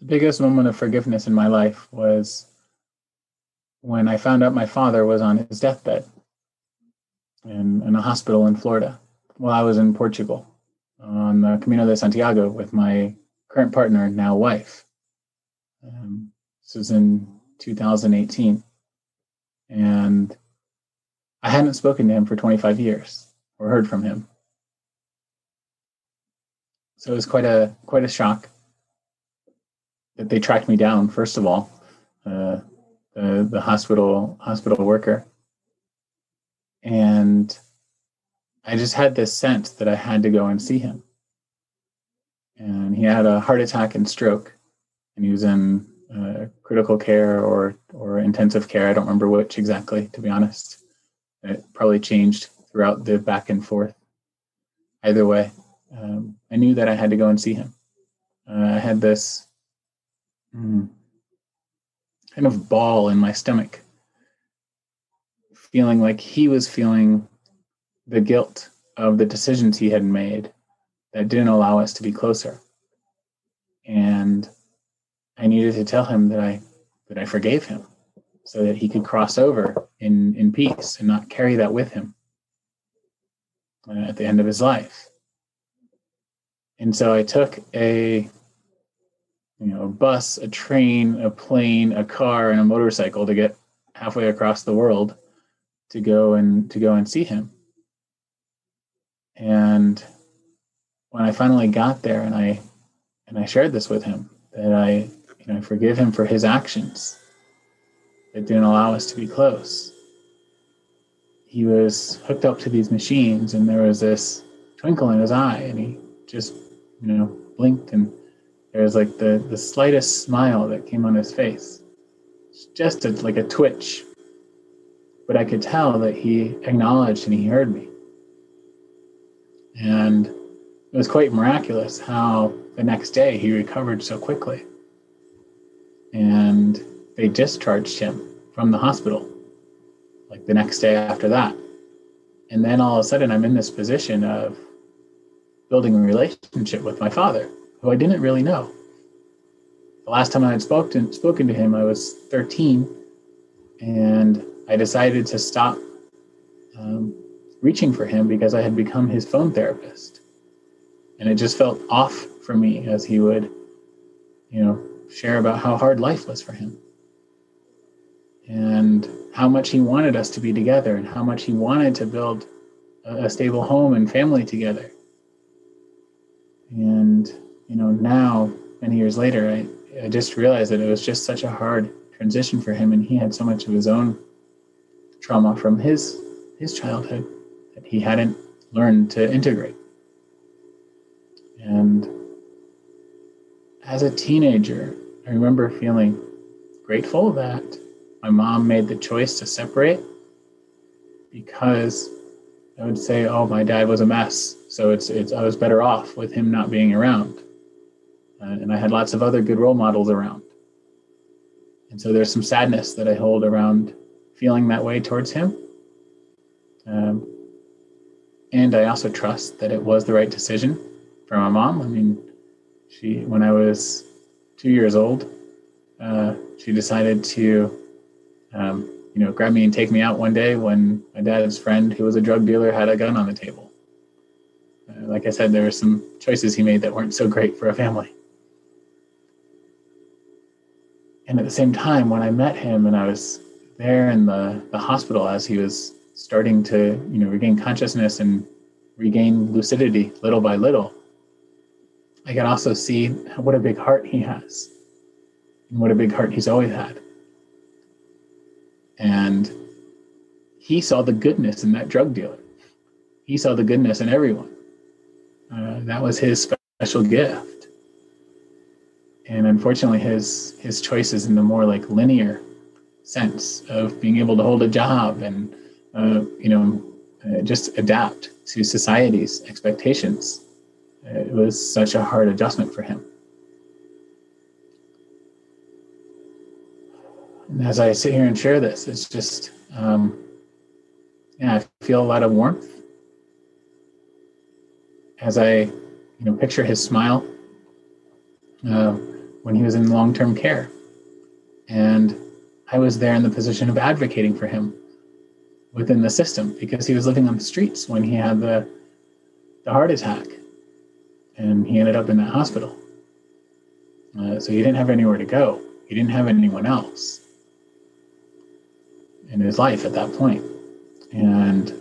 The 0.00 0.06
biggest 0.06 0.40
moment 0.40 0.66
of 0.66 0.76
forgiveness 0.76 1.26
in 1.26 1.34
my 1.34 1.46
life 1.46 1.86
was 1.92 2.46
when 3.82 4.08
I 4.08 4.16
found 4.16 4.42
out 4.42 4.54
my 4.54 4.66
father 4.66 5.04
was 5.04 5.20
on 5.20 5.46
his 5.48 5.60
deathbed 5.60 6.04
in, 7.44 7.82
in 7.82 7.94
a 7.94 8.00
hospital 8.00 8.46
in 8.46 8.56
Florida 8.56 8.98
while 9.36 9.52
I 9.52 9.62
was 9.62 9.76
in 9.76 9.94
Portugal 9.94 10.46
on 11.02 11.42
the 11.42 11.58
Camino 11.62 11.86
de 11.86 11.96
Santiago 11.96 12.50
with 12.50 12.72
my 12.72 13.14
current 13.48 13.72
partner, 13.72 14.08
now 14.08 14.36
wife. 14.36 14.84
Um, 15.86 16.32
this 16.62 16.74
was 16.74 16.90
in 16.90 17.40
2018. 17.58 18.62
And 19.68 20.36
I 21.42 21.50
hadn't 21.50 21.74
spoken 21.74 22.08
to 22.08 22.14
him 22.14 22.26
for 22.26 22.36
25 22.36 22.80
years 22.80 23.26
or 23.58 23.68
heard 23.68 23.88
from 23.88 24.02
him. 24.02 24.28
So 26.96 27.12
it 27.12 27.14
was 27.14 27.26
quite 27.26 27.46
a 27.46 27.74
quite 27.86 28.04
a 28.04 28.08
shock 28.08 28.48
they 30.28 30.40
tracked 30.40 30.68
me 30.68 30.76
down. 30.76 31.08
First 31.08 31.36
of 31.36 31.46
all, 31.46 31.70
uh, 32.26 32.60
the 33.14 33.48
the 33.50 33.60
hospital 33.60 34.36
hospital 34.40 34.84
worker, 34.84 35.26
and 36.82 37.56
I 38.64 38.76
just 38.76 38.94
had 38.94 39.14
this 39.14 39.36
sense 39.36 39.70
that 39.70 39.88
I 39.88 39.94
had 39.94 40.22
to 40.22 40.30
go 40.30 40.46
and 40.46 40.60
see 40.60 40.78
him. 40.78 41.02
And 42.56 42.94
he 42.94 43.04
had 43.04 43.26
a 43.26 43.40
heart 43.40 43.60
attack 43.60 43.94
and 43.94 44.08
stroke, 44.08 44.52
and 45.16 45.24
he 45.24 45.30
was 45.30 45.44
in 45.44 45.86
uh, 46.14 46.46
critical 46.62 46.98
care 46.98 47.42
or 47.44 47.76
or 47.92 48.18
intensive 48.18 48.68
care. 48.68 48.88
I 48.88 48.92
don't 48.92 49.06
remember 49.06 49.28
which 49.28 49.58
exactly, 49.58 50.08
to 50.12 50.20
be 50.20 50.28
honest. 50.28 50.78
It 51.42 51.64
probably 51.72 52.00
changed 52.00 52.48
throughout 52.70 53.04
the 53.04 53.18
back 53.18 53.48
and 53.48 53.64
forth. 53.64 53.94
Either 55.02 55.26
way, 55.26 55.50
um, 55.96 56.36
I 56.50 56.56
knew 56.56 56.74
that 56.74 56.88
I 56.88 56.94
had 56.94 57.10
to 57.10 57.16
go 57.16 57.28
and 57.28 57.40
see 57.40 57.54
him. 57.54 57.74
Uh, 58.48 58.74
I 58.74 58.78
had 58.78 59.00
this 59.00 59.46
mm, 60.54 60.88
kind 62.34 62.46
of 62.46 62.68
ball 62.68 63.08
in 63.08 63.18
my 63.18 63.32
stomach, 63.32 63.80
feeling 65.54 66.00
like 66.00 66.20
he 66.20 66.48
was 66.48 66.68
feeling 66.68 67.26
the 68.06 68.20
guilt 68.20 68.70
of 68.96 69.18
the 69.18 69.26
decisions 69.26 69.78
he 69.78 69.90
had 69.90 70.04
made 70.04 70.52
that 71.12 71.28
didn't 71.28 71.48
allow 71.48 71.78
us 71.78 71.92
to 71.94 72.02
be 72.02 72.12
closer. 72.12 72.60
And 73.86 74.48
I 75.36 75.46
needed 75.46 75.74
to 75.74 75.84
tell 75.84 76.04
him 76.04 76.28
that 76.28 76.40
I 76.40 76.60
that 77.08 77.18
I 77.18 77.24
forgave 77.24 77.64
him 77.64 77.86
so 78.44 78.64
that 78.64 78.76
he 78.76 78.88
could 78.88 79.04
cross 79.04 79.36
over 79.38 79.88
in, 79.98 80.34
in 80.36 80.52
peace 80.52 80.98
and 80.98 81.08
not 81.08 81.28
carry 81.28 81.56
that 81.56 81.72
with 81.72 81.92
him 81.92 82.14
uh, 83.88 84.08
at 84.08 84.16
the 84.16 84.24
end 84.24 84.40
of 84.40 84.46
his 84.46 84.62
life. 84.62 85.08
And 86.78 86.94
so 86.94 87.12
I 87.12 87.22
took 87.22 87.58
a 87.74 88.28
you 89.60 89.66
know, 89.66 89.82
a 89.82 89.88
bus, 89.88 90.38
a 90.38 90.48
train, 90.48 91.20
a 91.20 91.30
plane, 91.30 91.92
a 91.92 92.04
car, 92.04 92.50
and 92.50 92.60
a 92.60 92.64
motorcycle 92.64 93.26
to 93.26 93.34
get 93.34 93.56
halfway 93.94 94.28
across 94.28 94.62
the 94.62 94.72
world 94.72 95.14
to 95.90 96.00
go 96.00 96.34
and 96.34 96.70
to 96.70 96.78
go 96.78 96.94
and 96.94 97.08
see 97.08 97.24
him. 97.24 97.52
And 99.36 100.02
when 101.10 101.24
I 101.24 101.32
finally 101.32 101.68
got 101.68 102.02
there 102.02 102.22
and 102.22 102.34
I 102.34 102.60
and 103.28 103.38
I 103.38 103.44
shared 103.44 103.72
this 103.72 103.90
with 103.90 104.02
him, 104.02 104.30
that 104.52 104.72
I 104.72 105.10
you 105.38 105.52
know 105.52 105.60
forgive 105.60 105.98
him 105.98 106.10
for 106.10 106.24
his 106.24 106.44
actions 106.44 107.18
that 108.32 108.46
didn't 108.46 108.64
allow 108.64 108.94
us 108.94 109.06
to 109.10 109.16
be 109.16 109.26
close. 109.26 109.92
He 111.46 111.66
was 111.66 112.16
hooked 112.24 112.44
up 112.44 112.60
to 112.60 112.70
these 112.70 112.90
machines 112.90 113.54
and 113.54 113.68
there 113.68 113.82
was 113.82 114.00
this 114.00 114.44
twinkle 114.78 115.10
in 115.10 115.20
his 115.20 115.32
eye 115.32 115.58
and 115.58 115.78
he 115.78 115.98
just, 116.28 116.54
you 117.02 117.08
know, 117.08 117.36
blinked 117.58 117.92
and 117.92 118.12
there 118.72 118.82
was 118.82 118.94
like 118.94 119.18
the, 119.18 119.44
the 119.48 119.56
slightest 119.56 120.22
smile 120.22 120.68
that 120.68 120.86
came 120.86 121.04
on 121.04 121.14
his 121.14 121.32
face. 121.32 121.82
Just 122.74 123.04
a, 123.04 123.10
like 123.22 123.36
a 123.36 123.42
twitch. 123.42 124.04
But 125.26 125.36
I 125.36 125.44
could 125.44 125.62
tell 125.62 125.98
that 125.98 126.14
he 126.14 126.56
acknowledged 126.62 127.24
and 127.24 127.34
he 127.34 127.46
heard 127.46 127.72
me. 127.72 127.88
And 129.80 130.26
it 130.26 130.96
was 130.96 131.08
quite 131.08 131.32
miraculous 131.32 132.00
how 132.00 132.52
the 132.76 132.84
next 132.84 133.10
day 133.10 133.38
he 133.38 133.52
recovered 133.52 134.02
so 134.02 134.18
quickly. 134.18 134.64
And 136.12 136.80
they 137.16 137.28
discharged 137.28 137.98
him 137.98 138.34
from 138.54 138.70
the 138.70 138.78
hospital, 138.78 139.28
like 140.28 140.46
the 140.46 140.54
next 140.54 140.80
day 140.80 140.96
after 140.96 141.28
that. 141.28 141.56
And 142.50 142.64
then 142.64 142.80
all 142.80 142.98
of 142.98 143.04
a 143.04 143.08
sudden, 143.08 143.30
I'm 143.30 143.44
in 143.44 143.54
this 143.54 143.70
position 143.70 144.24
of 144.24 144.58
building 145.70 145.94
a 145.94 146.00
relationship 146.00 146.82
with 146.82 146.98
my 146.98 147.08
father 147.08 147.48
who 147.80 147.90
I 147.90 147.96
didn't 147.96 148.20
really 148.20 148.42
know. 148.42 148.70
The 150.04 150.10
last 150.10 150.32
time 150.32 150.44
I 150.44 150.52
had 150.52 150.62
spoken 150.62 151.12
spoken 151.12 151.46
to 151.46 151.54
him, 151.54 151.74
I 151.74 151.84
was 151.84 152.14
13, 152.30 152.88
and 153.80 154.44
I 154.68 154.76
decided 154.76 155.26
to 155.26 155.38
stop 155.38 155.78
um, 156.78 157.14
reaching 157.62 157.92
for 157.92 158.06
him 158.06 158.28
because 158.28 158.54
I 158.54 158.60
had 158.60 158.76
become 158.76 159.08
his 159.08 159.24
phone 159.24 159.52
therapist, 159.52 160.20
and 161.18 161.28
it 161.28 161.36
just 161.36 161.56
felt 161.56 161.80
off 161.88 162.14
for 162.44 162.56
me 162.56 162.86
as 162.88 163.04
he 163.04 163.20
would, 163.20 163.50
you 164.50 164.62
know, 164.62 164.82
share 165.10 165.38
about 165.38 165.58
how 165.58 165.76
hard 165.76 166.00
life 166.00 166.26
was 166.26 166.42
for 166.42 166.52
him, 166.52 166.76
and 168.48 169.08
how 169.32 169.48
much 169.48 169.70
he 169.70 169.80
wanted 169.80 170.16
us 170.16 170.30
to 170.30 170.40
be 170.40 170.52
together, 170.52 170.96
and 170.96 171.06
how 171.06 171.22
much 171.22 171.44
he 171.44 171.52
wanted 171.52 171.94
to 171.94 172.06
build 172.06 172.46
a, 173.04 173.26
a 173.26 173.30
stable 173.30 173.62
home 173.62 173.94
and 173.94 174.10
family 174.10 174.44
together, 174.44 174.90
and 176.70 177.32
you 177.70 177.76
know, 177.76 177.92
now, 177.92 178.52
many 178.82 178.96
years 178.96 179.16
later, 179.16 179.48
I, 179.48 180.04
I 180.04 180.08
just 180.08 180.36
realized 180.36 180.72
that 180.72 180.80
it 180.80 180.90
was 180.90 181.06
just 181.06 181.24
such 181.24 181.44
a 181.44 181.50
hard 181.50 181.88
transition 182.16 182.60
for 182.60 182.72
him, 182.72 182.92
and 182.92 183.04
he 183.04 183.14
had 183.16 183.32
so 183.32 183.44
much 183.44 183.68
of 183.68 183.72
his 183.72 183.86
own 183.86 184.18
trauma 185.20 185.54
from 185.54 185.78
his 185.78 186.20
his 186.58 186.78
childhood 186.78 187.24
that 187.76 187.86
he 187.86 188.00
hadn't 188.00 188.36
learned 188.72 189.12
to 189.12 189.32
integrate. 189.32 189.76
And 191.60 192.08
as 193.84 194.02
a 194.02 194.10
teenager, 194.10 194.96
I 195.28 195.30
remember 195.30 195.70
feeling 195.70 196.20
grateful 196.84 197.32
that 197.34 197.62
my 198.20 198.30
mom 198.30 198.66
made 198.66 198.88
the 198.88 198.96
choice 198.96 199.38
to 199.38 199.46
separate 199.46 200.00
because 201.30 202.10
I 202.80 202.84
would 202.84 202.98
say, 202.98 203.26
"Oh, 203.26 203.46
my 203.46 203.62
dad 203.62 203.86
was 203.86 204.00
a 204.00 204.06
mess, 204.06 204.56
so 204.68 204.90
it's 204.90 205.08
it's 205.08 205.32
I 205.32 205.44
was 205.44 205.54
better 205.54 205.82
off 205.82 206.16
with 206.16 206.32
him 206.32 206.50
not 206.50 206.68
being 206.68 206.92
around." 206.92 207.44
Uh, 208.40 208.46
and 208.46 208.72
I 208.72 208.78
had 208.78 208.90
lots 208.90 209.12
of 209.12 209.22
other 209.22 209.42
good 209.42 209.58
role 209.58 209.74
models 209.74 210.10
around. 210.10 210.42
And 211.90 212.00
so 212.00 212.12
there's 212.12 212.32
some 212.32 212.42
sadness 212.42 212.94
that 212.94 213.08
I 213.08 213.14
hold 213.14 213.44
around 213.44 213.94
feeling 214.36 214.68
that 214.68 214.82
way 214.84 215.00
towards 215.00 215.30
him. 215.30 215.56
Um, 216.86 217.26
and 218.52 218.74
I 218.74 218.84
also 218.84 219.08
trust 219.08 219.58
that 219.60 219.70
it 219.70 219.82
was 219.82 220.04
the 220.04 220.12
right 220.12 220.30
decision 220.30 220.78
for 221.26 221.36
my 221.36 221.48
mom. 221.48 221.82
I 221.82 221.86
mean, 221.86 222.18
she, 222.88 223.20
when 223.24 223.42
I 223.42 223.52
was 223.52 224.04
two 224.56 224.70
years 224.70 224.96
old, 224.96 225.30
uh, 226.00 226.34
she 226.58 226.72
decided 226.72 227.22
to, 227.24 227.78
um, 228.54 228.90
you 229.14 229.24
know, 229.24 229.32
grab 229.32 229.52
me 229.52 229.64
and 229.64 229.72
take 229.72 229.90
me 229.90 230.00
out 230.00 230.18
one 230.18 230.32
day 230.32 230.56
when 230.56 231.04
my 231.14 231.20
dad's 231.20 231.58
friend, 231.58 231.92
who 231.92 232.04
was 232.04 232.16
a 232.16 232.20
drug 232.20 232.46
dealer, 232.46 232.72
had 232.72 232.88
a 232.88 232.96
gun 232.96 233.16
on 233.16 233.26
the 233.26 233.34
table. 233.34 233.70
Uh, 234.88 235.06
like 235.06 235.26
I 235.26 235.30
said, 235.30 235.52
there 235.52 235.62
were 235.62 235.70
some 235.70 236.02
choices 236.20 236.54
he 236.54 236.62
made 236.62 236.80
that 236.80 236.94
weren't 236.94 237.14
so 237.14 237.28
great 237.28 237.56
for 237.56 237.68
a 237.68 237.74
family. 237.74 238.12
And 241.30 241.38
at 241.38 241.44
the 241.44 241.50
same 241.50 241.72
time, 241.72 242.10
when 242.10 242.22
I 242.22 242.30
met 242.32 242.56
him 242.56 242.86
and 242.86 242.96
I 242.96 243.06
was 243.06 243.38
there 243.78 244.10
in 244.10 244.26
the, 244.26 244.60
the 244.72 244.78
hospital 244.78 245.28
as 245.28 245.46
he 245.46 245.58
was 245.58 245.94
starting 246.14 246.60
to, 246.64 247.00
you 247.08 247.18
know, 247.18 247.28
regain 247.28 247.56
consciousness 247.56 248.18
and 248.18 248.44
regain 248.96 249.52
lucidity 249.52 250.12
little 250.24 250.40
by 250.40 250.56
little, 250.56 250.92
I 252.26 252.34
can 252.34 252.46
also 252.46 252.74
see 252.74 253.10
what 253.36 253.54
a 253.54 253.60
big 253.60 253.78
heart 253.78 254.04
he 254.04 254.20
has 254.22 254.70
and 255.70 255.78
what 255.78 255.92
a 255.92 255.94
big 255.94 256.12
heart 256.12 256.32
he's 256.32 256.48
always 256.48 256.72
had. 256.72 257.00
And 258.98 259.52
he 260.58 260.80
saw 260.80 261.00
the 261.00 261.12
goodness 261.12 261.62
in 261.62 261.70
that 261.72 261.88
drug 261.88 262.12
dealer. 262.12 262.38
He 263.24 263.38
saw 263.38 263.54
the 263.54 263.62
goodness 263.62 264.00
in 264.00 264.08
everyone. 264.08 264.50
Uh, 265.54 265.78
that 265.82 266.02
was 266.02 266.18
his 266.18 266.42
special 266.42 267.04
gift 267.04 267.59
and 269.30 269.46
unfortunately 269.46 270.00
his 270.00 270.58
his 270.58 270.80
choices 270.80 271.26
in 271.26 271.36
the 271.36 271.42
more 271.42 271.64
like 271.64 271.88
linear 271.88 272.42
sense 273.04 273.62
of 273.70 274.00
being 274.00 274.18
able 274.18 274.36
to 274.36 274.42
hold 274.42 274.62
a 274.62 274.68
job 274.68 275.22
and 275.22 275.54
uh, 275.94 276.22
you 276.38 276.48
know 276.48 276.82
uh, 277.24 277.40
just 277.42 277.78
adapt 277.78 278.30
to 278.44 278.64
society's 278.64 279.42
expectations 279.44 280.44
it 281.04 281.32
was 281.32 281.54
such 281.72 281.94
a 281.94 282.02
hard 282.04 282.28
adjustment 282.28 282.74
for 282.74 282.82
him. 282.82 283.04
And 287.48 287.66
as 287.66 287.80
i 287.80 287.92
sit 287.92 288.12
here 288.12 288.26
and 288.26 288.36
share 288.38 288.60
this 288.60 288.88
it's 288.88 289.08
just 289.08 289.52
um, 289.76 290.18
yeah 291.38 291.54
i 291.56 291.84
feel 291.84 292.02
a 292.02 292.08
lot 292.14 292.22
of 292.24 292.32
warmth. 292.32 292.66
As 295.20 295.38
i 295.38 295.52
you 295.60 296.24
know 296.26 296.34
picture 296.34 296.64
his 296.64 296.82
smile 296.82 297.24
uh, 298.68 298.96
when 299.42 299.54
he 299.54 299.62
was 299.62 299.74
in 299.74 299.90
long 299.90 300.12
term 300.12 300.34
care. 300.34 300.70
And 301.68 302.16
I 302.72 302.78
was 302.78 302.98
there 302.98 303.14
in 303.14 303.22
the 303.22 303.30
position 303.30 303.68
of 303.68 303.78
advocating 303.78 304.36
for 304.36 304.46
him 304.46 304.74
within 305.72 306.02
the 306.02 306.10
system 306.10 306.56
because 306.58 306.86
he 306.86 306.94
was 306.94 307.06
living 307.06 307.28
on 307.28 307.36
the 307.36 307.44
streets 307.44 307.88
when 307.88 308.02
he 308.02 308.14
had 308.14 308.40
the, 308.40 308.68
the 309.64 309.72
heart 309.72 309.90
attack 309.90 310.26
and 311.36 311.66
he 311.66 311.78
ended 311.78 311.96
up 311.96 312.08
in 312.08 312.16
that 312.18 312.28
hospital. 312.28 312.76
Uh, 314.18 314.40
so 314.40 314.50
he 314.50 314.58
didn't 314.58 314.74
have 314.74 314.90
anywhere 314.90 315.16
to 315.16 315.24
go, 315.24 315.62
he 315.88 315.94
didn't 315.94 316.10
have 316.10 316.26
anyone 316.26 316.66
else 316.66 317.20
in 319.30 319.40
his 319.40 319.58
life 319.58 319.84
at 319.84 319.92
that 319.92 320.12
point. 320.14 320.44
And 321.12 321.72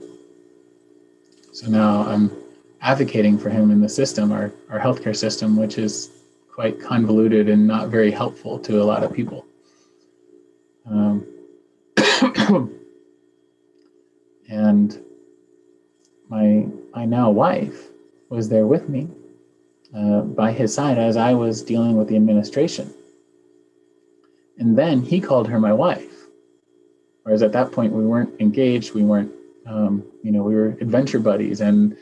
so 1.52 1.68
now 1.68 2.04
I'm 2.04 2.32
advocating 2.82 3.38
for 3.38 3.50
him 3.50 3.72
in 3.72 3.82
the 3.82 3.90
system, 3.90 4.32
our, 4.32 4.52
our 4.70 4.80
healthcare 4.80 5.16
system, 5.16 5.56
which 5.56 5.78
is 5.78 6.12
quite 6.60 6.78
convoluted 6.78 7.48
and 7.48 7.66
not 7.66 7.88
very 7.88 8.12
helpful 8.12 8.60
to 8.60 8.82
a 8.82 8.84
lot 8.84 9.02
of 9.02 9.14
people. 9.14 9.46
Um, 10.86 11.26
and 14.50 15.00
my 16.28 16.68
my 16.94 17.06
now 17.06 17.30
wife 17.30 17.88
was 18.28 18.50
there 18.50 18.68
with 18.68 18.90
me 18.90 19.08
uh, 19.96 20.20
by 20.20 20.52
his 20.52 20.74
side 20.74 20.98
as 20.98 21.16
I 21.16 21.34
was 21.34 21.64
dealing 21.64 21.96
with 21.96 22.10
the 22.10 22.18
administration. 22.18 22.94
And 24.58 24.78
then 24.78 25.02
he 25.02 25.22
called 25.22 25.48
her 25.48 25.62
my 25.62 25.72
wife, 25.72 26.26
whereas 27.24 27.42
at 27.42 27.54
that 27.54 27.72
point 27.72 27.94
we 27.94 28.06
weren't 28.06 28.34
engaged, 28.42 28.94
we 28.94 29.04
weren't, 29.04 29.32
um, 29.66 30.04
you 30.24 30.34
know, 30.34 30.44
we 30.44 30.56
were 30.56 30.78
adventure 30.82 31.20
buddies 31.20 31.62
and 31.62 31.96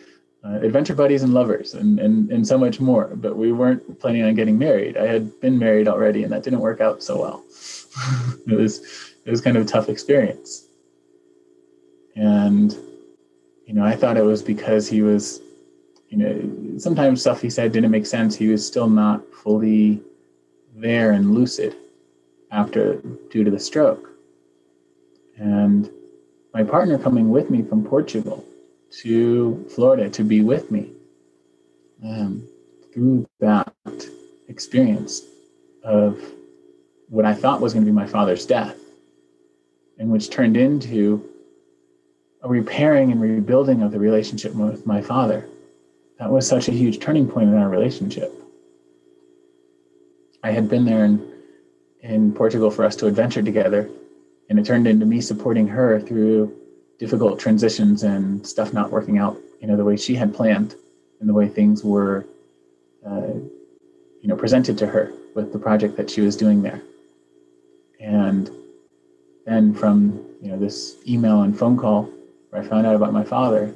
uh, 0.47 0.59
adventure 0.61 0.93
buddies 0.93 1.23
and 1.23 1.33
lovers 1.33 1.73
and, 1.73 1.99
and 1.99 2.31
and 2.31 2.47
so 2.47 2.57
much 2.57 2.79
more. 2.79 3.11
But 3.15 3.35
we 3.35 3.51
weren't 3.51 3.99
planning 3.99 4.23
on 4.23 4.35
getting 4.35 4.57
married. 4.57 4.95
I 4.97 5.07
had 5.07 5.39
been 5.41 5.59
married 5.59 5.87
already, 5.87 6.23
and 6.23 6.31
that 6.31 6.43
didn't 6.43 6.59
work 6.59 6.79
out 6.79 7.03
so 7.03 7.19
well. 7.19 7.43
it 8.47 8.55
was 8.55 8.79
it 9.25 9.31
was 9.31 9.41
kind 9.41 9.57
of 9.57 9.63
a 9.63 9.67
tough 9.67 9.89
experience. 9.89 10.67
And 12.15 12.73
you 13.65 13.73
know, 13.73 13.83
I 13.83 13.95
thought 13.95 14.15
it 14.15 14.23
was 14.23 14.41
because 14.41 14.87
he 14.87 15.01
was, 15.01 15.41
you 16.09 16.17
know, 16.17 16.79
sometimes 16.79 17.21
stuff 17.21 17.41
he 17.41 17.49
said 17.49 17.73
didn't 17.73 17.91
make 17.91 18.05
sense. 18.05 18.35
He 18.35 18.47
was 18.47 18.65
still 18.65 18.89
not 18.89 19.21
fully 19.33 20.01
there 20.75 21.11
and 21.11 21.33
lucid 21.33 21.75
after 22.51 23.01
due 23.31 23.43
to 23.43 23.51
the 23.51 23.59
stroke. 23.59 24.09
And 25.35 25.89
my 26.53 26.63
partner 26.63 26.97
coming 26.97 27.29
with 27.29 27.49
me 27.49 27.63
from 27.63 27.83
Portugal 27.83 28.45
to 28.91 29.65
Florida 29.73 30.09
to 30.09 30.23
be 30.23 30.41
with 30.41 30.71
me 30.71 30.91
um, 32.03 32.47
through 32.93 33.27
that 33.39 33.73
experience 34.47 35.21
of 35.83 36.21
what 37.09 37.25
I 37.25 37.33
thought 37.33 37.61
was 37.61 37.73
going 37.73 37.85
to 37.85 37.91
be 37.91 37.95
my 37.95 38.07
father's 38.07 38.45
death, 38.45 38.77
and 39.97 40.09
which 40.09 40.29
turned 40.29 40.57
into 40.57 41.27
a 42.41 42.49
repairing 42.49 43.11
and 43.11 43.21
rebuilding 43.21 43.81
of 43.81 43.91
the 43.91 43.99
relationship 43.99 44.53
with 44.53 44.85
my 44.85 45.01
father. 45.01 45.47
That 46.19 46.31
was 46.31 46.47
such 46.47 46.67
a 46.67 46.71
huge 46.71 46.99
turning 46.99 47.29
point 47.29 47.49
in 47.49 47.55
our 47.55 47.69
relationship. 47.69 48.33
I 50.43 50.51
had 50.51 50.69
been 50.69 50.85
there 50.85 51.05
in, 51.05 51.33
in 52.01 52.33
Portugal 52.33 52.71
for 52.71 52.85
us 52.85 52.95
to 52.97 53.07
adventure 53.07 53.41
together, 53.41 53.89
and 54.49 54.59
it 54.59 54.65
turned 54.65 54.87
into 54.87 55.05
me 55.05 55.21
supporting 55.21 55.67
her 55.67 55.99
through 55.99 56.55
difficult 56.99 57.39
transitions 57.39 58.03
and 58.03 58.45
stuff 58.45 58.73
not 58.73 58.91
working 58.91 59.17
out, 59.17 59.37
you 59.61 59.67
know, 59.67 59.75
the 59.75 59.83
way 59.83 59.95
she 59.97 60.15
had 60.15 60.33
planned 60.33 60.75
and 61.19 61.29
the 61.29 61.33
way 61.33 61.47
things 61.47 61.83
were, 61.83 62.25
uh, 63.05 63.33
you 64.21 64.27
know, 64.27 64.35
presented 64.35 64.77
to 64.77 64.87
her 64.87 65.13
with 65.35 65.53
the 65.53 65.59
project 65.59 65.95
that 65.97 66.09
she 66.09 66.21
was 66.21 66.35
doing 66.35 66.61
there. 66.61 66.81
And 67.99 68.49
then 69.45 69.73
from, 69.73 70.25
you 70.41 70.51
know, 70.51 70.57
this 70.57 70.97
email 71.07 71.43
and 71.43 71.57
phone 71.57 71.77
call 71.77 72.09
where 72.49 72.61
I 72.61 72.65
found 72.67 72.85
out 72.85 72.95
about 72.95 73.13
my 73.13 73.23
father, 73.23 73.73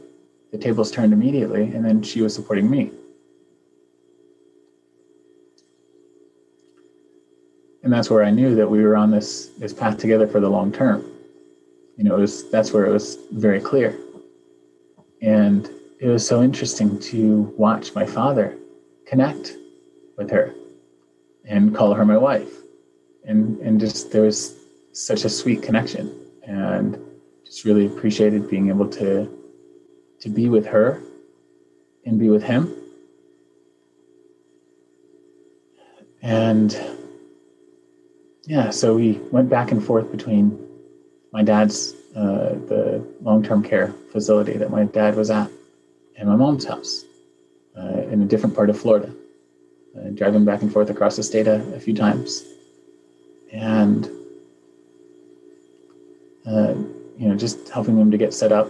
the 0.52 0.58
tables 0.58 0.92
turned 0.92 1.14
immediately, 1.14 1.64
and 1.64 1.86
then 1.86 2.04
she 2.04 2.22
was 2.22 2.36
supporting 2.36 2.70
me. 2.70 2.92
And 7.84 7.92
that's 7.92 8.10
where 8.10 8.24
I 8.24 8.30
knew 8.30 8.56
that 8.56 8.70
we 8.70 8.84
were 8.84 8.96
on 8.96 9.10
this, 9.10 9.48
this 9.58 9.74
path 9.74 9.98
together 9.98 10.28
for 10.28 10.40
the 10.40 10.50
long 10.50 10.72
term 10.72 11.06
you 11.98 12.04
know, 12.04 12.16
it 12.16 12.22
was 12.22 12.50
that's 12.52 12.72
where 12.74 12.86
it 12.86 12.92
was 12.92 13.18
very 13.32 13.60
clear. 13.60 13.98
And 15.22 15.70
it 16.00 16.08
was 16.08 16.28
so 16.28 16.42
interesting 16.42 17.00
to 17.00 17.54
watch 17.58 17.94
my 17.94 18.06
father 18.06 18.58
connect 19.06 19.56
with 20.18 20.32
her 20.32 20.56
and 21.46 21.76
call 21.76 21.94
her 21.94 22.06
my 22.06 22.18
wife. 22.18 22.52
And 23.26 23.60
and 23.60 23.80
just 23.80 24.12
there 24.12 24.24
was 24.24 24.56
such 24.94 25.26
a 25.26 25.30
sweet 25.30 25.62
connection 25.62 26.14
and 26.44 26.98
just 27.46 27.66
really 27.66 27.86
appreciated 27.86 28.50
being 28.50 28.70
able 28.70 28.90
to 28.90 29.30
to 30.22 30.30
be 30.30 30.50
with 30.50 30.66
her 30.66 31.02
and 32.06 32.20
be 32.20 32.30
with 32.30 32.44
him. 32.44 32.76
And 36.22 36.76
yeah, 38.44 38.70
so 38.70 38.96
we 38.96 39.14
went 39.32 39.50
back 39.50 39.72
and 39.72 39.84
forth 39.84 40.12
between 40.12 40.71
my 41.32 41.44
dad's 41.44 41.94
uh, 42.16 42.56
the 42.68 43.06
long-term 43.22 43.64
care 43.64 43.94
facility 44.12 44.58
that 44.58 44.70
my 44.70 44.84
dad 44.84 45.16
was 45.16 45.30
at, 45.30 45.50
and 46.18 46.28
my 46.28 46.36
mom's 46.36 46.66
house 46.66 47.06
uh, 47.78 48.02
in 48.12 48.22
a 48.22 48.26
different 48.26 48.56
part 48.56 48.70
of 48.70 48.80
Florida. 48.80 49.14
Uh, 49.98 50.10
driving 50.12 50.46
back 50.46 50.62
and 50.62 50.72
forth 50.72 50.90
across 50.90 51.18
the 51.18 51.24
state 51.24 51.48
a, 51.48 51.62
a 51.74 51.80
few 51.80 51.94
times, 51.94 52.46
and 53.52 54.06
uh, 56.48 56.74
you 57.18 57.28
know, 57.28 57.36
just 57.36 57.68
helping 57.70 57.98
them 57.98 58.10
to 58.10 58.18
get 58.18 58.34
set 58.34 58.54
up, 58.54 58.70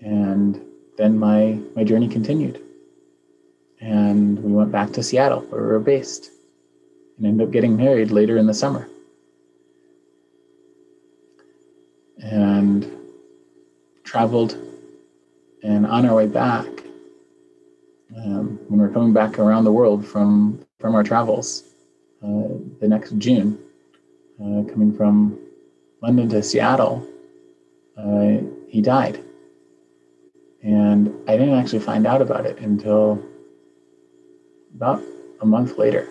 and 0.00 0.60
then 0.96 1.18
my 1.18 1.58
my 1.76 1.84
journey 1.84 2.08
continued, 2.08 2.58
and 3.80 4.42
we 4.42 4.50
went 4.50 4.72
back 4.72 4.92
to 4.92 5.02
Seattle 5.02 5.40
where 5.50 5.60
we 5.60 5.68
were 5.68 5.78
based, 5.78 6.30
and 7.18 7.26
ended 7.26 7.46
up 7.46 7.52
getting 7.52 7.76
married 7.76 8.10
later 8.10 8.38
in 8.38 8.46
the 8.46 8.54
summer. 8.54 8.88
And 12.22 12.90
traveled. 14.04 14.56
And 15.62 15.86
on 15.86 16.06
our 16.06 16.14
way 16.14 16.26
back, 16.26 16.66
um, 18.16 18.58
when 18.68 18.80
we 18.80 18.86
are 18.86 18.90
coming 18.90 19.12
back 19.12 19.38
around 19.38 19.64
the 19.64 19.72
world 19.72 20.06
from 20.06 20.64
from 20.80 20.94
our 20.94 21.02
travels, 21.02 21.64
uh, 22.22 22.48
the 22.80 22.88
next 22.88 23.18
June, 23.18 23.58
uh, 24.40 24.62
coming 24.70 24.96
from 24.96 25.38
London 26.00 26.28
to 26.28 26.42
Seattle, 26.42 27.06
uh, 27.96 28.38
he 28.68 28.80
died. 28.80 29.20
And 30.62 31.12
I 31.28 31.36
didn't 31.36 31.58
actually 31.58 31.80
find 31.80 32.06
out 32.06 32.22
about 32.22 32.46
it 32.46 32.58
until 32.58 33.22
about 34.74 35.02
a 35.40 35.46
month 35.46 35.78
later 35.78 36.08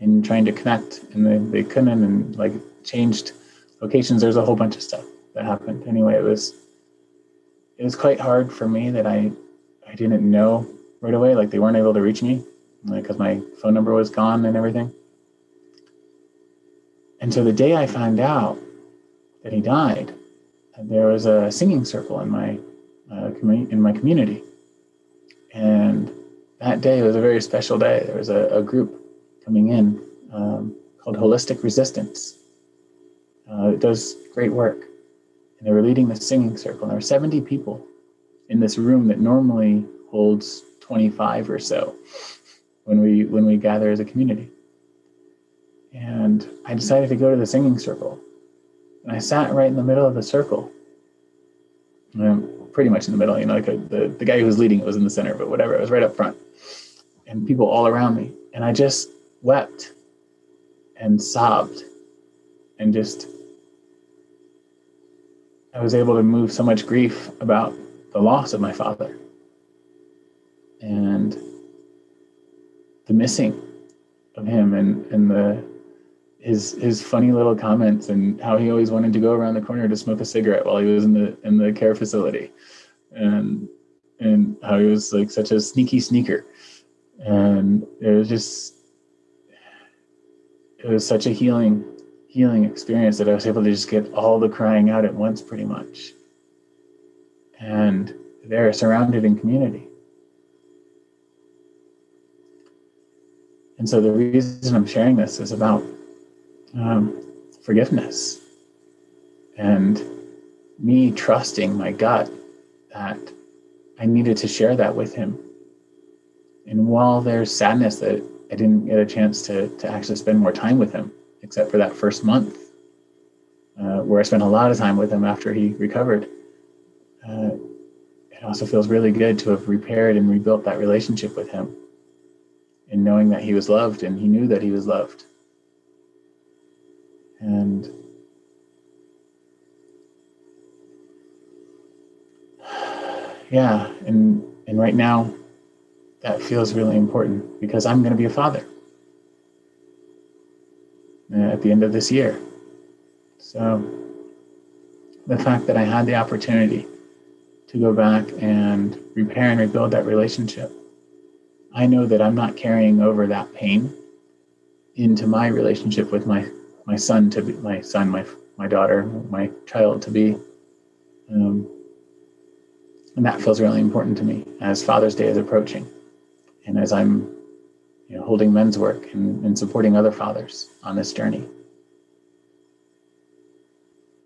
in 0.00 0.22
trying 0.22 0.44
to 0.44 0.52
connect 0.52 1.00
and 1.12 1.26
they, 1.26 1.62
they 1.62 1.68
couldn't 1.68 2.02
and 2.02 2.36
like 2.36 2.52
changed 2.84 3.32
locations. 3.80 4.20
There's 4.20 4.36
a 4.36 4.44
whole 4.44 4.56
bunch 4.56 4.76
of 4.76 4.82
stuff 4.82 5.04
that 5.34 5.44
happened. 5.44 5.86
Anyway, 5.86 6.14
it 6.14 6.22
was 6.22 6.54
it 7.78 7.84
was 7.84 7.96
quite 7.96 8.20
hard 8.20 8.52
for 8.52 8.68
me 8.68 8.90
that 8.90 9.06
I 9.06 9.32
I 9.88 9.94
didn't 9.94 10.28
know 10.28 10.66
right 11.00 11.14
away. 11.14 11.34
Like 11.34 11.50
they 11.50 11.58
weren't 11.58 11.76
able 11.76 11.94
to 11.94 12.00
reach 12.00 12.22
me 12.22 12.44
because 12.84 13.18
like, 13.18 13.38
my 13.38 13.42
phone 13.60 13.74
number 13.74 13.92
was 13.92 14.10
gone 14.10 14.44
and 14.44 14.56
everything. 14.56 14.92
And 17.20 17.32
so 17.32 17.44
the 17.44 17.52
day 17.52 17.76
I 17.76 17.86
found 17.86 18.18
out 18.18 18.58
that 19.42 19.52
he 19.52 19.60
died, 19.60 20.14
there 20.82 21.08
was 21.08 21.26
a 21.26 21.52
singing 21.52 21.84
circle 21.84 22.20
in 22.20 22.30
my 22.30 22.58
uh, 23.12 23.30
commu- 23.30 23.70
in 23.70 23.80
my 23.80 23.92
community, 23.92 24.42
and 25.52 26.10
that 26.60 26.80
day 26.80 27.02
was 27.02 27.16
a 27.16 27.20
very 27.20 27.40
special 27.42 27.78
day. 27.78 28.04
There 28.06 28.16
was 28.16 28.30
a, 28.30 28.46
a 28.48 28.62
group 28.62 28.98
coming 29.44 29.68
in 29.68 30.02
um, 30.32 30.74
called 30.98 31.16
Holistic 31.16 31.62
Resistance. 31.62 32.38
Uh, 33.50 33.68
it 33.68 33.80
does 33.80 34.14
great 34.32 34.52
work, 34.52 34.84
and 35.60 35.68
they 35.68 35.72
were 35.72 35.82
leading 35.82 36.08
the 36.08 36.16
singing 36.16 36.56
circle. 36.56 36.82
And 36.82 36.90
there 36.90 36.96
were 36.96 37.02
70 37.02 37.42
people 37.42 37.86
in 38.48 38.60
this 38.60 38.78
room 38.78 39.06
that 39.08 39.20
normally 39.20 39.84
holds 40.10 40.62
25 40.80 41.50
or 41.50 41.58
so 41.58 41.94
when 42.84 43.00
we 43.00 43.26
when 43.26 43.44
we 43.44 43.56
gather 43.56 43.90
as 43.90 44.00
a 44.00 44.04
community. 44.04 44.48
And 45.92 46.48
I 46.64 46.74
decided 46.74 47.10
to 47.10 47.16
go 47.16 47.30
to 47.30 47.36
the 47.36 47.46
singing 47.46 47.78
circle. 47.78 48.18
And 49.04 49.12
I 49.12 49.18
sat 49.18 49.52
right 49.52 49.68
in 49.68 49.76
the 49.76 49.84
middle 49.84 50.06
of 50.06 50.14
the 50.14 50.22
circle. 50.22 50.72
Um, 52.18 52.68
pretty 52.72 52.90
much 52.90 53.06
in 53.06 53.12
the 53.12 53.18
middle, 53.18 53.38
you 53.38 53.46
know, 53.46 53.54
like 53.54 53.68
a, 53.68 53.76
the, 53.76 54.08
the 54.08 54.24
guy 54.24 54.38
who 54.38 54.46
was 54.46 54.58
leading 54.58 54.80
it 54.80 54.86
was 54.86 54.96
in 54.96 55.04
the 55.04 55.10
center, 55.10 55.34
but 55.34 55.48
whatever, 55.48 55.74
it 55.74 55.80
was 55.80 55.90
right 55.90 56.02
up 56.02 56.16
front. 56.16 56.36
And 57.26 57.46
people 57.46 57.66
all 57.66 57.86
around 57.86 58.16
me. 58.16 58.32
And 58.54 58.64
I 58.64 58.72
just 58.72 59.10
wept 59.42 59.92
and 60.96 61.20
sobbed 61.20 61.82
and 62.78 62.92
just 62.92 63.26
I 65.74 65.80
was 65.80 65.94
able 65.94 66.16
to 66.16 66.22
move 66.22 66.52
so 66.52 66.62
much 66.62 66.86
grief 66.86 67.30
about 67.40 67.74
the 68.12 68.20
loss 68.20 68.52
of 68.52 68.60
my 68.60 68.72
father 68.72 69.16
and 70.80 71.36
the 73.06 73.12
missing 73.12 73.60
of 74.36 74.46
him 74.46 74.74
and 74.74 75.06
and 75.06 75.30
the 75.30 75.64
his 76.38 76.72
his 76.72 77.02
funny 77.02 77.32
little 77.32 77.54
comments 77.54 78.08
and 78.08 78.40
how 78.40 78.56
he 78.56 78.70
always 78.70 78.90
wanted 78.90 79.12
to 79.12 79.20
go 79.20 79.32
around 79.32 79.54
the 79.54 79.60
corner 79.60 79.88
to 79.88 79.96
smoke 79.96 80.20
a 80.20 80.24
cigarette 80.24 80.64
while 80.64 80.78
he 80.78 80.86
was 80.86 81.04
in 81.04 81.12
the 81.12 81.36
in 81.44 81.56
the 81.58 81.72
care 81.72 81.94
facility 81.94 82.52
and 83.12 83.68
and 84.20 84.56
how 84.62 84.78
he 84.78 84.86
was 84.86 85.12
like 85.12 85.30
such 85.30 85.50
a 85.50 85.60
sneaky 85.60 86.00
sneaker. 86.00 86.46
And 87.18 87.86
it 88.00 88.10
was 88.10 88.28
just 88.28 88.76
it 90.78 90.88
was 90.88 91.06
such 91.06 91.26
a 91.26 91.30
healing 91.30 91.84
healing 92.30 92.64
experience 92.64 93.18
that 93.18 93.28
I 93.28 93.34
was 93.34 93.46
able 93.46 93.64
to 93.64 93.70
just 93.70 93.90
get 93.90 94.12
all 94.12 94.38
the 94.38 94.48
crying 94.48 94.88
out 94.88 95.04
at 95.04 95.14
once 95.14 95.42
pretty 95.42 95.64
much 95.64 96.12
and 97.58 98.14
they're 98.44 98.72
surrounded 98.72 99.24
in 99.24 99.38
community 99.38 99.86
and 103.78 103.88
so 103.88 104.00
the 104.00 104.12
reason 104.12 104.76
I'm 104.76 104.86
sharing 104.86 105.16
this 105.16 105.40
is 105.40 105.52
about 105.52 105.82
um, 106.74 107.22
forgiveness 107.64 108.40
and 109.56 110.00
me 110.78 111.10
trusting 111.10 111.76
my 111.76 111.92
gut 111.92 112.30
that 112.92 113.18
I 113.98 114.06
needed 114.06 114.36
to 114.38 114.48
share 114.48 114.76
that 114.76 114.94
with 114.94 115.14
him. 115.14 115.38
And 116.66 116.86
while 116.86 117.20
there's 117.20 117.54
sadness 117.54 117.98
that 118.00 118.22
I 118.50 118.54
didn't 118.54 118.86
get 118.86 118.98
a 118.98 119.06
chance 119.06 119.42
to, 119.42 119.68
to 119.78 119.88
actually 119.88 120.16
spend 120.16 120.38
more 120.38 120.52
time 120.52 120.78
with 120.78 120.92
him, 120.92 121.12
except 121.42 121.70
for 121.70 121.78
that 121.78 121.94
first 121.94 122.24
month, 122.24 122.56
uh, 123.80 124.00
where 124.00 124.20
I 124.20 124.22
spent 124.22 124.42
a 124.42 124.46
lot 124.46 124.70
of 124.70 124.76
time 124.76 124.96
with 124.96 125.10
him 125.12 125.24
after 125.24 125.52
he 125.52 125.68
recovered, 125.74 126.28
uh, 127.28 127.50
it 128.30 128.44
also 128.44 128.66
feels 128.66 128.88
really 128.88 129.12
good 129.12 129.38
to 129.40 129.50
have 129.50 129.68
repaired 129.68 130.16
and 130.16 130.28
rebuilt 130.30 130.64
that 130.64 130.78
relationship 130.78 131.36
with 131.36 131.50
him 131.50 131.76
and 132.90 133.04
knowing 133.04 133.28
that 133.30 133.42
he 133.42 133.54
was 133.54 133.68
loved 133.68 134.02
and 134.02 134.18
he 134.18 134.26
knew 134.28 134.48
that 134.48 134.62
he 134.62 134.70
was 134.70 134.86
loved. 134.86 135.24
And 137.40 137.86
yeah, 143.50 143.92
and 144.06 144.44
and 144.66 144.78
right 144.78 144.94
now 144.94 145.34
that 146.22 146.40
feels 146.42 146.74
really 146.74 146.96
important 146.96 147.60
because 147.60 147.86
I'm 147.86 148.02
going 148.02 148.12
to 148.12 148.18
be 148.18 148.26
a 148.26 148.30
father 148.30 148.66
at 151.60 151.64
the 151.64 151.70
end 151.70 151.82
of 151.82 151.92
this 151.92 152.10
year. 152.10 152.40
So 153.36 153.84
the 155.26 155.38
fact 155.38 155.66
that 155.66 155.76
I 155.76 155.84
had 155.84 156.06
the 156.06 156.14
opportunity 156.14 156.86
to 157.66 157.78
go 157.78 157.92
back 157.92 158.24
and 158.40 158.98
repair 159.14 159.50
and 159.50 159.60
rebuild 159.60 159.90
that 159.90 160.06
relationship, 160.06 160.72
I 161.74 161.84
know 161.84 162.06
that 162.06 162.22
I'm 162.22 162.34
not 162.34 162.56
carrying 162.56 163.02
over 163.02 163.26
that 163.26 163.52
pain 163.52 163.94
into 164.94 165.26
my 165.26 165.48
relationship 165.48 166.10
with 166.10 166.26
my 166.26 166.48
my 166.86 166.96
son 166.96 167.28
to 167.30 167.42
be 167.42 167.52
my 167.52 167.82
son, 167.82 168.08
my 168.08 168.24
my 168.56 168.66
daughter, 168.66 169.04
my 169.28 169.50
child 169.66 170.00
to 170.02 170.10
be. 170.10 170.36
Um, 171.30 171.68
and 173.16 173.26
that 173.26 173.42
feels 173.42 173.60
really 173.60 173.82
important 173.82 174.16
to 174.18 174.24
me 174.24 174.46
as 174.62 174.82
Father's 174.82 175.14
Day 175.14 175.26
is 175.26 175.36
approaching, 175.36 175.86
and 176.66 176.78
as 176.78 176.90
I'm, 176.90 177.30
you 178.10 178.18
know, 178.18 178.24
holding 178.24 178.52
men's 178.52 178.76
work 178.76 179.14
and, 179.14 179.44
and 179.44 179.56
supporting 179.56 179.96
other 179.96 180.10
fathers 180.10 180.68
on 180.82 180.96
this 180.96 181.12
journey. 181.12 181.48